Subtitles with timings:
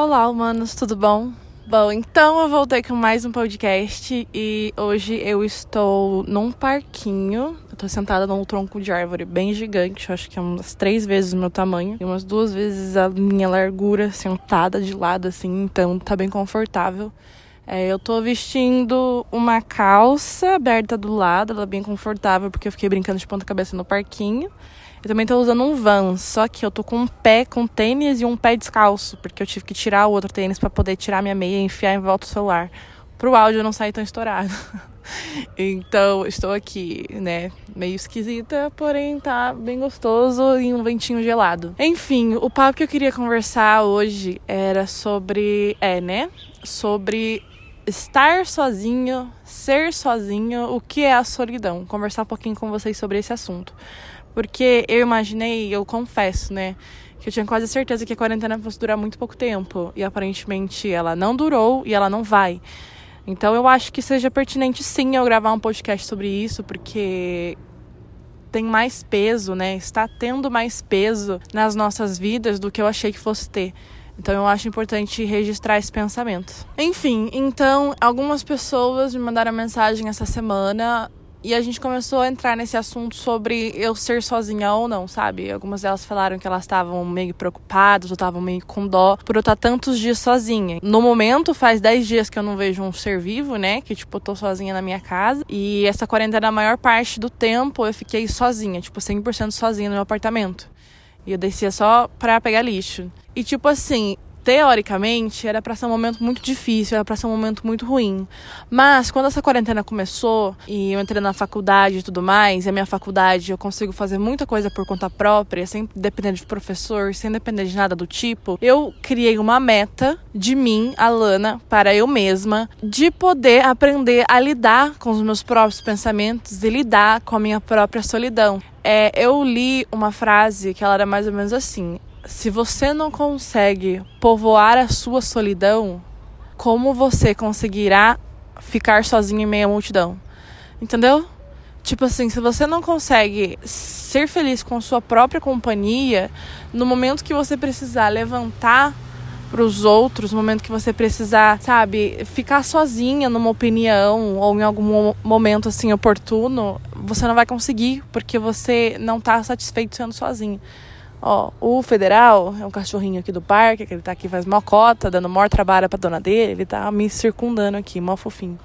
[0.00, 1.32] Olá, humanos, tudo bom?
[1.66, 7.56] Bom, então eu voltei com mais um podcast e hoje eu estou num parquinho.
[7.68, 11.04] Eu tô sentada num tronco de árvore bem gigante, eu acho que é umas três
[11.04, 15.64] vezes o meu tamanho e umas duas vezes a minha largura, sentada de lado assim,
[15.64, 17.10] então tá bem confortável.
[17.66, 22.72] É, eu tô vestindo uma calça aberta do lado, ela é bem confortável porque eu
[22.72, 24.48] fiquei brincando de ponta-cabeça no parquinho.
[25.02, 28.20] Eu também tô usando um Vans, só que eu tô com um pé com tênis
[28.20, 31.22] e um pé descalço, porque eu tive que tirar o outro tênis para poder tirar
[31.22, 32.70] minha meia e enfiar em volta do celular.
[33.16, 34.52] Pro áudio não sair tão estourado.
[35.56, 41.74] então, estou aqui, né, meio esquisita, porém tá bem gostoso e um ventinho gelado.
[41.78, 46.28] Enfim, o papo que eu queria conversar hoje era sobre, é, né,
[46.64, 47.42] sobre
[47.86, 51.86] estar sozinho, ser sozinho, o que é a solidão.
[51.86, 53.74] Conversar um pouquinho com vocês sobre esse assunto.
[54.38, 56.76] Porque eu imaginei, eu confesso, né?
[57.18, 59.92] Que eu tinha quase certeza que a quarentena fosse durar muito pouco tempo.
[59.96, 62.60] E aparentemente ela não durou e ela não vai.
[63.26, 67.58] Então eu acho que seja pertinente sim eu gravar um podcast sobre isso, porque
[68.52, 69.74] tem mais peso, né?
[69.74, 73.74] Está tendo mais peso nas nossas vidas do que eu achei que fosse ter.
[74.16, 76.64] Então eu acho importante registrar esse pensamento.
[76.78, 81.10] Enfim, então algumas pessoas me mandaram mensagem essa semana
[81.42, 85.50] e a gente começou a entrar nesse assunto sobre eu ser sozinha ou não, sabe?
[85.50, 89.40] Algumas delas falaram que elas estavam meio preocupadas ou estavam meio com dó por eu
[89.40, 90.80] estar tantos dias sozinha.
[90.82, 93.80] No momento, faz 10 dias que eu não vejo um ser vivo, né?
[93.80, 95.44] Que, tipo, eu tô sozinha na minha casa.
[95.48, 99.94] E essa quarentena, a maior parte do tempo, eu fiquei sozinha, tipo, 100% sozinha no
[99.94, 100.68] meu apartamento.
[101.24, 103.12] E eu descia só pra pegar lixo.
[103.36, 104.16] E, tipo assim,
[104.48, 108.26] teoricamente, era para ser um momento muito difícil, era para ser um momento muito ruim.
[108.70, 112.72] Mas quando essa quarentena começou e eu entrei na faculdade e tudo mais, e a
[112.72, 117.30] minha faculdade eu consigo fazer muita coisa por conta própria, sem depender de professor, sem
[117.30, 122.70] depender de nada do tipo, eu criei uma meta de mim, Alana, para eu mesma,
[122.82, 127.60] de poder aprender a lidar com os meus próprios pensamentos e lidar com a minha
[127.60, 128.62] própria solidão.
[128.82, 133.10] É, eu li uma frase que ela era mais ou menos assim: se você não
[133.10, 136.02] consegue povoar a sua solidão,
[136.56, 138.18] como você conseguirá
[138.60, 140.18] ficar sozinho em meio à multidão?
[140.80, 141.24] Entendeu?
[141.82, 146.30] Tipo assim, se você não consegue ser feliz com sua própria companhia,
[146.72, 148.94] no momento que você precisar levantar
[149.50, 154.62] para os outros, no momento que você precisar, sabe, ficar sozinha numa opinião ou em
[154.62, 160.60] algum momento assim oportuno, você não vai conseguir, porque você não está satisfeito sendo sozinho.
[161.20, 165.10] Ó, o federal é um cachorrinho aqui do parque, que ele tá aqui faz mocota,
[165.10, 168.58] dando maior trabalho pra dona dele, ele tá me circundando aqui, mó fofinho.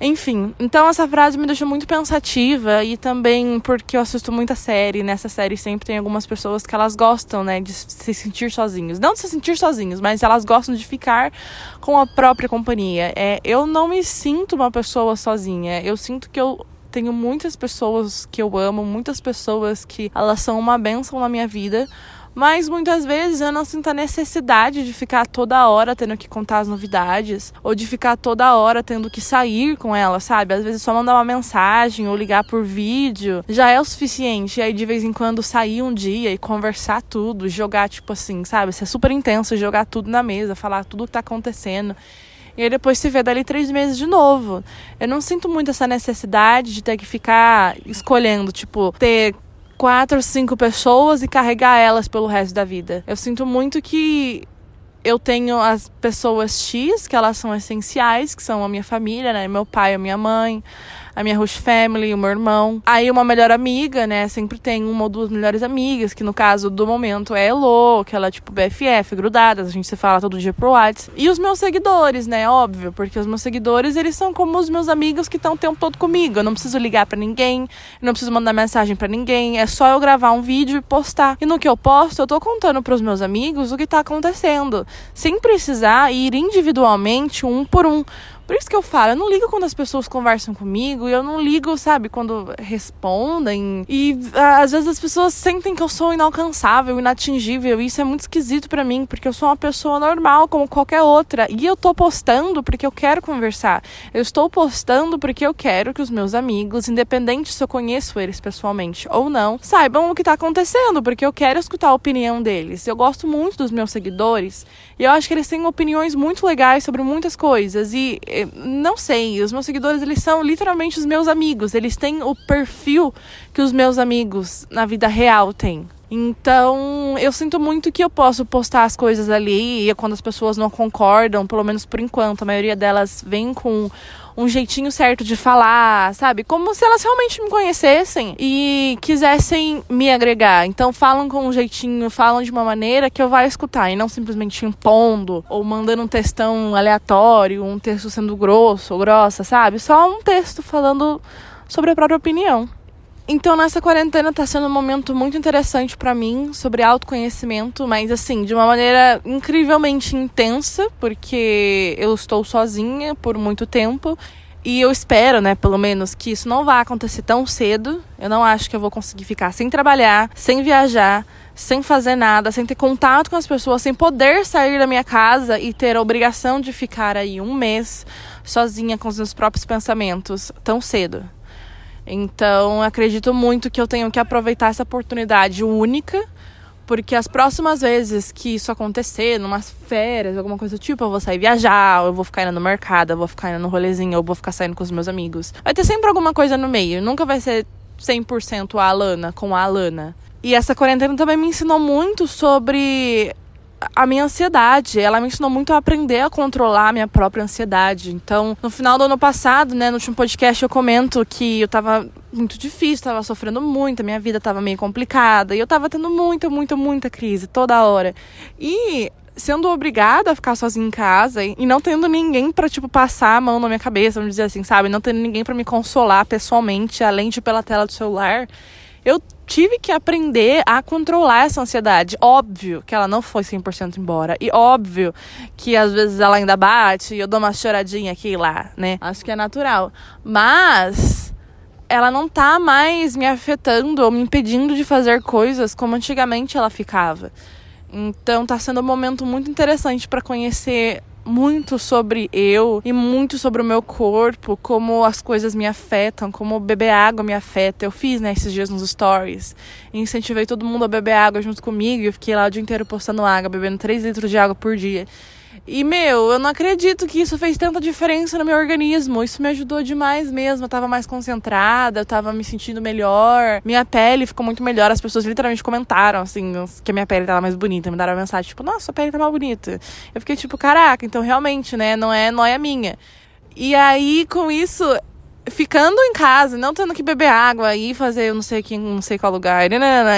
[0.00, 5.02] Enfim, então essa frase me deixou muito pensativa e também porque eu assisto muita série.
[5.02, 8.98] Nessa série sempre tem algumas pessoas que elas gostam, né, de se sentir sozinhos.
[8.98, 11.32] Não de se sentir sozinhos, mas elas gostam de ficar
[11.80, 13.12] com a própria companhia.
[13.14, 15.80] É, eu não me sinto uma pessoa sozinha.
[15.80, 20.56] Eu sinto que eu tenho muitas pessoas que eu amo, muitas pessoas que elas são
[20.56, 21.88] uma bênção na minha vida.
[22.32, 26.60] Mas muitas vezes eu não sinto a necessidade de ficar toda hora tendo que contar
[26.60, 30.54] as novidades, ou de ficar toda hora tendo que sair com ela, sabe?
[30.54, 34.60] Às vezes só mandar uma mensagem ou ligar por vídeo já é o suficiente.
[34.60, 38.44] E aí de vez em quando sair um dia e conversar tudo, jogar tipo assim,
[38.44, 38.72] sabe?
[38.72, 41.96] Ser super intenso, jogar tudo na mesa, falar tudo o que tá acontecendo.
[42.56, 44.62] E aí depois se vê dali três meses de novo.
[44.98, 49.34] Eu não sinto muito essa necessidade de ter que ficar escolhendo, tipo, ter
[49.76, 53.02] quatro, cinco pessoas e carregar elas pelo resto da vida.
[53.06, 54.46] Eu sinto muito que
[55.04, 59.46] eu tenho as pessoas X, que elas são essenciais, que são a minha família, né?
[59.46, 60.64] Meu pai, a minha mãe,
[61.14, 62.82] a minha host family, o meu irmão.
[62.84, 64.26] Aí uma melhor amiga, né?
[64.28, 68.16] Sempre tem uma ou duas melhores amigas, que no caso do momento é Elo, que
[68.16, 71.12] ela é tipo BFF, grudadas, a gente se fala todo dia pro WhatsApp.
[71.16, 72.48] E os meus seguidores, né?
[72.48, 75.76] Óbvio, porque os meus seguidores, eles são como os meus amigos que estão o tempo
[75.78, 76.38] todo comigo.
[76.38, 79.88] Eu não preciso ligar para ninguém, eu não preciso mandar mensagem para ninguém, é só
[79.88, 81.36] eu gravar um vídeo e postar.
[81.40, 84.86] E no que eu posto, eu tô contando pros meus amigos o que tá acontecendo,
[85.12, 88.04] sem precisar ir individualmente um por um.
[88.46, 91.40] Por isso que eu falo, eu não ligo quando as pessoas conversam comigo, eu não
[91.40, 93.86] ligo, sabe, quando respondem.
[93.88, 94.18] E
[94.60, 98.68] às vezes as pessoas sentem que eu sou inalcançável, inatingível, e isso é muito esquisito
[98.68, 101.46] para mim, porque eu sou uma pessoa normal como qualquer outra.
[101.50, 103.82] E eu tô postando porque eu quero conversar.
[104.12, 108.40] Eu estou postando porque eu quero que os meus amigos, independente se eu conheço eles
[108.40, 112.86] pessoalmente ou não, saibam o que tá acontecendo, porque eu quero escutar a opinião deles.
[112.86, 114.66] Eu gosto muito dos meus seguidores,
[114.98, 117.94] e eu acho que eles têm opiniões muito legais sobre muitas coisas.
[117.94, 118.20] E
[118.54, 121.74] não sei, os meus seguidores, eles são literalmente os meus amigos.
[121.74, 123.14] Eles têm o perfil
[123.52, 125.88] que os meus amigos na vida real têm.
[126.14, 130.56] Então, eu sinto muito que eu posso postar as coisas ali e quando as pessoas
[130.56, 133.90] não concordam, pelo menos por enquanto, a maioria delas vem com
[134.36, 136.44] um jeitinho certo de falar, sabe?
[136.44, 140.66] Como se elas realmente me conhecessem e quisessem me agregar.
[140.66, 144.08] Então falam com um jeitinho, falam de uma maneira que eu vá escutar e não
[144.08, 149.80] simplesmente impondo ou mandando um textão aleatório, um texto sendo grosso ou grossa, sabe?
[149.80, 151.20] Só um texto falando
[151.68, 152.68] sobre a própria opinião.
[153.26, 158.44] Então, nessa quarentena tá sendo um momento muito interessante para mim sobre autoconhecimento, mas assim,
[158.44, 164.18] de uma maneira incrivelmente intensa, porque eu estou sozinha por muito tempo
[164.62, 168.04] e eu espero, né, pelo menos, que isso não vá acontecer tão cedo.
[168.18, 172.52] Eu não acho que eu vou conseguir ficar sem trabalhar, sem viajar, sem fazer nada,
[172.52, 176.00] sem ter contato com as pessoas, sem poder sair da minha casa e ter a
[176.00, 178.06] obrigação de ficar aí um mês
[178.42, 181.24] sozinha com os meus próprios pensamentos tão cedo.
[182.06, 186.22] Então, acredito muito que eu tenho que aproveitar essa oportunidade única,
[186.86, 191.20] porque as próximas vezes que isso acontecer, numas férias, alguma coisa do tipo, eu vou
[191.20, 194.12] sair viajar, ou eu vou ficar indo no mercado, eu vou ficar indo no rolezinho,
[194.12, 195.52] ou eu vou ficar saindo com os meus amigos.
[195.64, 197.66] Vai ter sempre alguma coisa no meio, nunca vai ser
[197.98, 200.14] 100% a Alana com a Alana.
[200.42, 203.34] E essa quarentena também me ensinou muito sobre
[203.94, 205.00] a minha ansiedade.
[205.00, 208.12] Ela me ensinou muito a aprender a controlar a minha própria ansiedade.
[208.12, 212.08] Então, no final do ano passado, né, no último podcast, eu comento que eu tava
[212.32, 215.54] muito difícil, tava sofrendo muito, a minha vida tava meio complicada.
[215.54, 218.14] E eu tava tendo muita, muita, muita crise toda hora.
[218.58, 223.36] E sendo obrigada a ficar sozinha em casa e não tendo ninguém para tipo passar
[223.36, 224.88] a mão na minha cabeça, vamos dizer assim, sabe?
[224.88, 228.48] Não tendo ninguém para me consolar pessoalmente, além de pela tela do celular.
[229.04, 232.16] Eu tive que aprender a controlar essa ansiedade.
[232.20, 234.36] Óbvio que ela não foi 100% embora.
[234.40, 235.14] E óbvio
[235.56, 238.96] que às vezes ela ainda bate e eu dou uma choradinha aqui e lá, né?
[239.00, 239.92] Acho que é natural.
[240.24, 241.34] Mas
[241.88, 246.70] ela não tá mais me afetando ou me impedindo de fazer coisas como antigamente ela
[246.70, 247.30] ficava.
[247.92, 253.62] Então tá sendo um momento muito interessante para conhecer muito sobre eu e muito sobre
[253.62, 257.84] o meu corpo, como as coisas me afetam, como beber água me afeta.
[257.84, 259.56] Eu fiz, né, esses dias nos stories.
[259.92, 262.84] Incentivei todo mundo a beber água junto comigo e eu fiquei lá o dia inteiro
[262.84, 265.06] postando água, bebendo 3 litros de água por dia.
[265.66, 269.22] E, meu, eu não acredito que isso fez tanta diferença no meu organismo.
[269.22, 270.64] Isso me ajudou demais mesmo.
[270.64, 273.62] Eu tava mais concentrada, eu tava me sentindo melhor.
[273.64, 274.90] Minha pele ficou muito melhor.
[274.90, 276.52] As pessoas literalmente comentaram, assim,
[276.82, 277.90] que a minha pele tava mais bonita.
[277.90, 279.80] Me deram uma mensagem, tipo, nossa, sua pele tá mais bonita.
[280.14, 282.98] Eu fiquei tipo, caraca, então realmente, né, não é nóia minha.
[283.56, 284.84] E aí, com isso,
[285.46, 289.02] ficando em casa, não tendo que beber água e fazer eu não sei que não
[289.02, 289.68] sei qual lugar,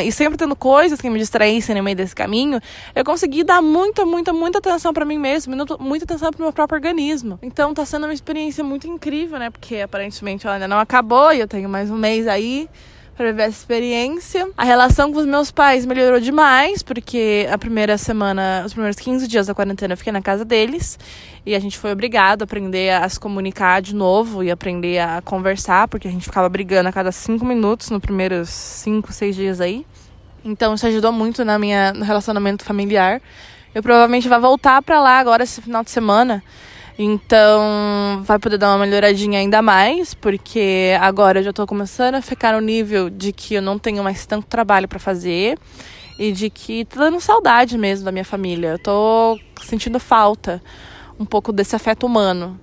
[0.04, 2.60] e sempre tendo coisas que me distraíssem no meio desse caminho,
[2.94, 6.76] eu consegui dar muita, muita, muita atenção para mim mesmo, muita atenção pro meu próprio
[6.76, 7.38] organismo.
[7.42, 9.50] Então tá sendo uma experiência muito incrível, né?
[9.50, 12.68] Porque aparentemente ela ainda não acabou e eu tenho mais um mês aí
[13.16, 14.48] para viver essa experiência.
[14.56, 19.26] A relação com os meus pais melhorou demais, porque a primeira semana, os primeiros 15
[19.26, 20.98] dias da quarentena eu fiquei na casa deles
[21.44, 25.22] e a gente foi obrigado a aprender a se comunicar de novo e aprender a
[25.22, 29.60] conversar, porque a gente ficava brigando a cada cinco minutos nos primeiros cinco, seis dias
[29.60, 29.86] aí.
[30.44, 33.22] Então isso ajudou muito na minha, no relacionamento familiar.
[33.74, 36.42] Eu provavelmente vou voltar para lá agora esse final de semana
[36.98, 42.22] então, vai poder dar uma melhoradinha ainda mais, porque agora eu já tô começando a
[42.22, 45.58] ficar no nível de que eu não tenho mais tanto trabalho para fazer
[46.18, 48.68] e de que tô dando saudade mesmo da minha família.
[48.68, 50.62] Eu tô sentindo falta
[51.20, 52.58] um pouco desse afeto humano.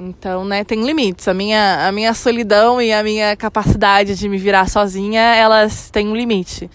[0.00, 1.28] Então, né, tem limites.
[1.28, 6.08] A minha, a minha solidão e a minha capacidade de me virar sozinha, elas têm
[6.08, 6.68] um limite.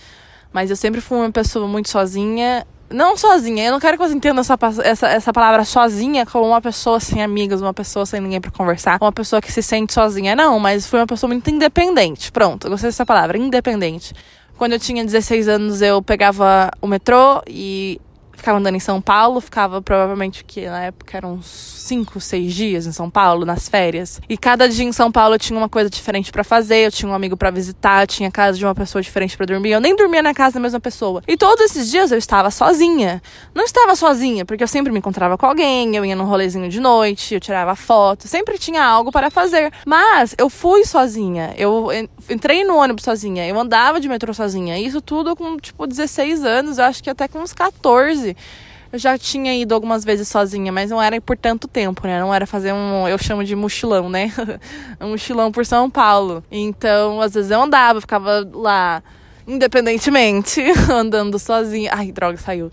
[0.53, 4.13] Mas eu sempre fui uma pessoa muito sozinha não sozinha, eu não quero que você
[4.13, 8.39] entenda essa, essa, essa palavra sozinha como uma pessoa sem amigos, uma pessoa sem ninguém
[8.39, 10.35] para conversar, uma pessoa que se sente sozinha.
[10.35, 12.31] Não, mas foi uma pessoa muito independente.
[12.31, 14.13] Pronto, eu gostei dessa palavra, independente.
[14.57, 17.99] Quando eu tinha 16 anos, eu pegava o metrô e
[18.35, 22.91] ficava andando em São Paulo, ficava provavelmente que na época eram 5, 6 dias em
[22.91, 24.21] São Paulo, nas férias.
[24.27, 27.09] E cada dia em São Paulo eu tinha uma coisa diferente para fazer, eu tinha
[27.09, 29.71] um amigo para visitar, tinha casa de uma pessoa diferente para dormir.
[29.71, 31.21] Eu nem dormia na casa da mesma pessoa.
[31.27, 33.21] E todos esses dias eu estava sozinha.
[33.53, 36.79] Não estava sozinha, porque eu sempre me encontrava com alguém, eu ia num rolezinho de
[36.79, 39.71] noite, eu tirava foto, sempre tinha algo para fazer.
[39.85, 41.53] Mas eu fui sozinha.
[41.57, 41.89] Eu
[42.29, 44.79] entrei no ônibus sozinha, eu andava de metrô sozinha.
[44.79, 48.22] Isso tudo com tipo 16 anos, eu acho que até com uns 14.
[48.91, 52.19] Eu já tinha ido algumas vezes sozinha, mas não era por tanto tempo, né?
[52.19, 54.31] Não era fazer um, eu chamo de mochilão, né?
[55.01, 56.43] um mochilão por São Paulo.
[56.51, 59.01] Então, às vezes eu andava, ficava lá
[59.47, 60.61] independentemente,
[60.91, 61.91] andando sozinha.
[61.93, 62.71] Ai, droga, saiu.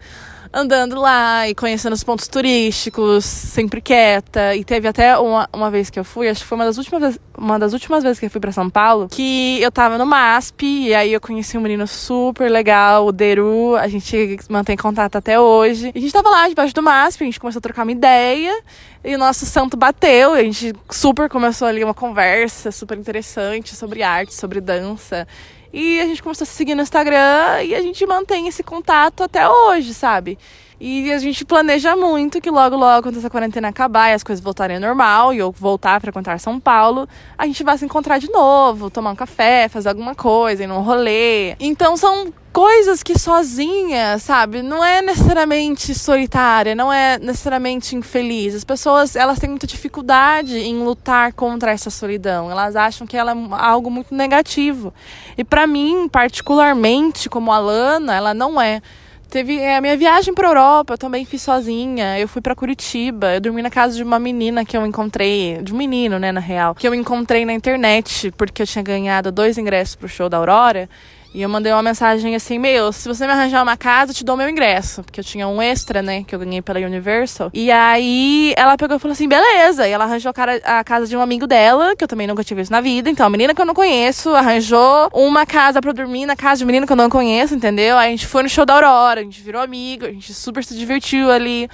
[0.52, 4.54] Andando lá e conhecendo os pontos turísticos, sempre quieta.
[4.56, 7.18] E teve até uma, uma vez que eu fui, acho que foi uma das últimas,
[7.36, 10.64] uma das últimas vezes que eu fui para São Paulo, que eu tava no MASP
[10.88, 15.38] e aí eu conheci um menino super legal, o Deru, a gente mantém contato até
[15.38, 15.92] hoje.
[15.94, 18.60] E a gente tava lá debaixo do MASP, a gente começou a trocar uma ideia
[19.04, 24.02] e o nosso santo bateu, a gente super começou ali uma conversa super interessante sobre
[24.02, 25.26] arte, sobre dança.
[25.72, 29.22] E a gente começou a se seguir no Instagram e a gente mantém esse contato
[29.22, 30.36] até hoje, sabe?
[30.80, 34.42] E a gente planeja muito que logo, logo, quando essa quarentena acabar e as coisas
[34.42, 38.18] voltarem ao normal e eu voltar para contar São Paulo, a gente vai se encontrar
[38.18, 41.54] de novo, tomar um café, fazer alguma coisa, ir num rolê.
[41.60, 48.54] Então são coisas que sozinha, sabe, não é necessariamente solitária, não é necessariamente infeliz.
[48.54, 52.50] As pessoas, elas têm muita dificuldade em lutar contra essa solidão.
[52.50, 54.92] Elas acham que ela é algo muito negativo.
[55.38, 58.82] E para mim, particularmente, como Alana, ela não é.
[59.30, 62.18] Teve é, a minha viagem para Europa, eu também fiz sozinha.
[62.18, 65.72] Eu fui para Curitiba, eu dormi na casa de uma menina que eu encontrei, de
[65.72, 69.56] um menino, né, na real, que eu encontrei na internet, porque eu tinha ganhado dois
[69.56, 70.90] ingressos pro show da Aurora.
[71.32, 74.24] E eu mandei uma mensagem assim, meu, se você me arranjar uma casa, eu te
[74.24, 75.02] dou meu ingresso.
[75.04, 77.50] Porque eu tinha um extra, né, que eu ganhei pela Universal.
[77.54, 79.86] E aí ela pegou e falou assim, beleza.
[79.86, 80.32] E ela arranjou
[80.64, 83.08] a casa de um amigo dela, que eu também nunca tive visto na vida.
[83.08, 86.64] Então, a menina que eu não conheço arranjou uma casa pra dormir na casa de
[86.64, 87.96] um menino que eu não conheço, entendeu?
[87.96, 90.64] Aí a gente foi no show da Aurora, a gente virou amigo, a gente super
[90.64, 91.70] se divertiu ali.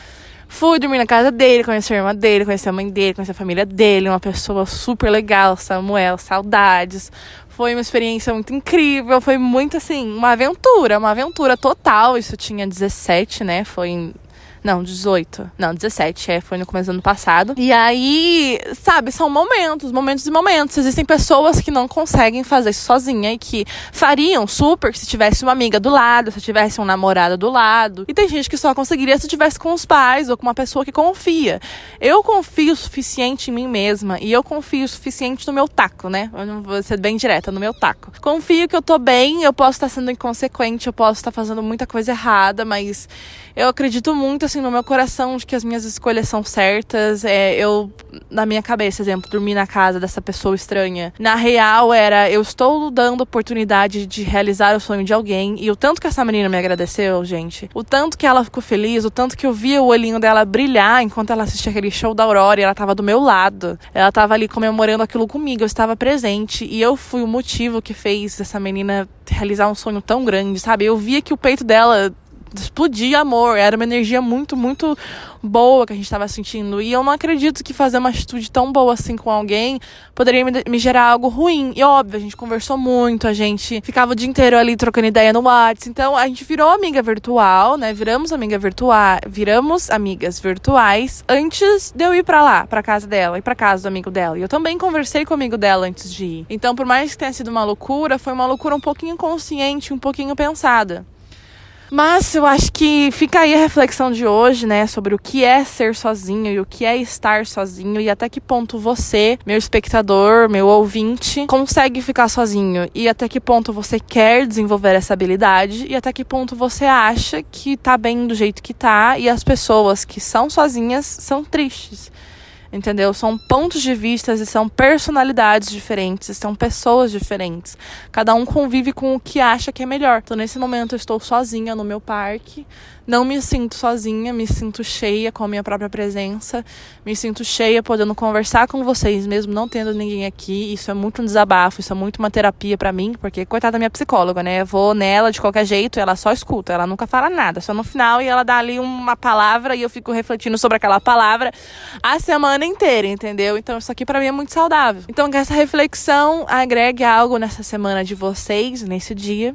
[0.49, 3.35] Fui dormir na casa dele, conheci a irmã dele, conheci a mãe dele, conheci a
[3.35, 7.11] família dele, uma pessoa super legal, Samuel, saudades.
[7.57, 12.19] Foi uma experiência muito incrível, foi muito assim, uma aventura, uma aventura total.
[12.19, 13.65] Isso tinha 17, né?
[13.65, 14.15] Foi em
[14.63, 15.51] não, 18.
[15.59, 16.33] Não, 17.
[16.33, 17.55] É, foi no começo do ano passado.
[17.57, 20.77] E aí, sabe, são momentos, momentos e momentos.
[20.77, 25.53] Existem pessoas que não conseguem fazer isso sozinha e que fariam super se tivesse uma
[25.53, 28.05] amiga do lado, se tivesse um namorado do lado.
[28.09, 30.85] E tem gente que só conseguiria se tivesse com os pais ou com uma pessoa
[30.85, 31.61] que confia.
[32.01, 36.09] Eu confio o suficiente em mim mesma e eu confio o suficiente no meu taco,
[36.09, 36.31] né?
[36.33, 38.13] Eu não vou ser bem direta, no meu taco.
[38.21, 41.87] Confio que eu tô bem, eu posso estar sendo inconsequente, eu posso estar fazendo muita
[41.87, 43.09] coisa errada, mas
[43.57, 47.25] eu acredito muito, assim, no meu coração de que as minhas escolhas são certas.
[47.25, 47.91] É, eu,
[48.31, 51.13] na minha cabeça, exemplo, dormir na casa dessa pessoa estranha.
[51.19, 55.57] Na real, era eu estou dando oportunidade de realizar o sonho de alguém.
[55.59, 57.71] E o tanto que essa menina me agradeceu, gente.
[57.73, 61.03] O tanto que ela ficou feliz, o tanto que eu via o olhinho dela brilhar
[61.03, 63.79] enquanto ela assistia aquele show da Aurora e ela tava do meu lado.
[63.95, 66.67] Ela tava ali comemorando aquilo comigo, eu estava presente.
[66.67, 70.85] E eu fui o motivo que fez essa menina realizar um sonho tão grande, sabe?
[70.85, 72.13] Eu via que o peito dela
[72.55, 73.57] explodia amor.
[73.57, 74.97] Era uma energia muito, muito
[75.43, 76.81] boa que a gente estava sentindo.
[76.81, 79.81] E eu não acredito que fazer uma atitude tão boa assim com alguém
[80.15, 81.73] poderia me, gerar algo ruim.
[81.77, 85.33] E óbvio, a gente conversou muito, a gente ficava o dia inteiro ali trocando ideia
[85.33, 85.91] no WhatsApp.
[85.91, 87.93] Então a gente virou amiga virtual, né?
[87.93, 93.39] Viramos amiga virtual, viramos amigas virtuais antes de eu ir para lá, para casa dela
[93.39, 94.39] e para casa do amigo dela.
[94.39, 96.47] E eu também conversei com o amigo dela antes de ir.
[96.49, 99.99] Então, por mais que tenha sido uma loucura, foi uma loucura um pouquinho consciente, um
[99.99, 101.05] pouquinho pensada.
[101.91, 105.65] Mas eu acho que fica aí a reflexão de hoje, né, sobre o que é
[105.65, 110.49] ser sozinho e o que é estar sozinho e até que ponto você, meu espectador,
[110.49, 115.95] meu ouvinte, consegue ficar sozinho e até que ponto você quer desenvolver essa habilidade e
[115.95, 120.05] até que ponto você acha que tá bem do jeito que tá e as pessoas
[120.05, 122.11] que são sozinhas são tristes
[122.73, 123.13] entendeu?
[123.15, 127.77] São pontos de vista e são personalidades diferentes, são pessoas diferentes.
[128.11, 130.23] Cada um convive com o que acha que é melhor.
[130.25, 132.67] Então, nesse momento, eu estou sozinha no meu parque,
[133.07, 136.65] não me sinto sozinha, me sinto cheia com a minha própria presença,
[137.05, 140.73] me sinto cheia podendo conversar com vocês, mesmo não tendo ninguém aqui.
[140.73, 143.79] Isso é muito um desabafo, isso é muito uma terapia para mim, porque coitada da
[143.79, 144.63] minha psicóloga, né?
[144.63, 147.85] Eu vou nela de qualquer jeito, ela só escuta, ela nunca fala nada, só no
[147.85, 151.53] final e ela dá ali uma palavra e eu fico refletindo sobre aquela palavra
[152.03, 153.57] a semana inteira, entendeu?
[153.57, 155.03] Então isso aqui para mim é muito saudável.
[155.09, 159.55] Então que essa reflexão agregue algo nessa semana de vocês, nesse dia,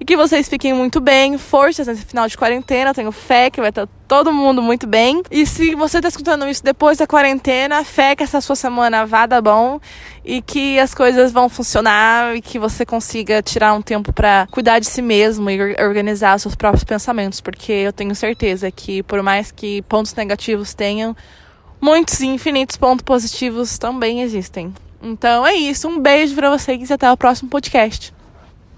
[0.00, 3.60] e que vocês fiquem muito bem, forças nesse final de quarentena quarentena, tenho fé que
[3.60, 5.22] vai estar todo mundo muito bem.
[5.30, 9.26] E se você está escutando isso depois da quarentena, fé que essa sua semana vá
[9.26, 9.80] dar bom
[10.24, 14.78] e que as coisas vão funcionar e que você consiga tirar um tempo para cuidar
[14.78, 19.22] de si mesmo e organizar os seus próprios pensamentos, porque eu tenho certeza que por
[19.22, 21.16] mais que pontos negativos tenham,
[21.80, 24.72] muitos e infinitos pontos positivos também existem.
[25.02, 28.17] Então é isso, um beijo para vocês e até o próximo podcast.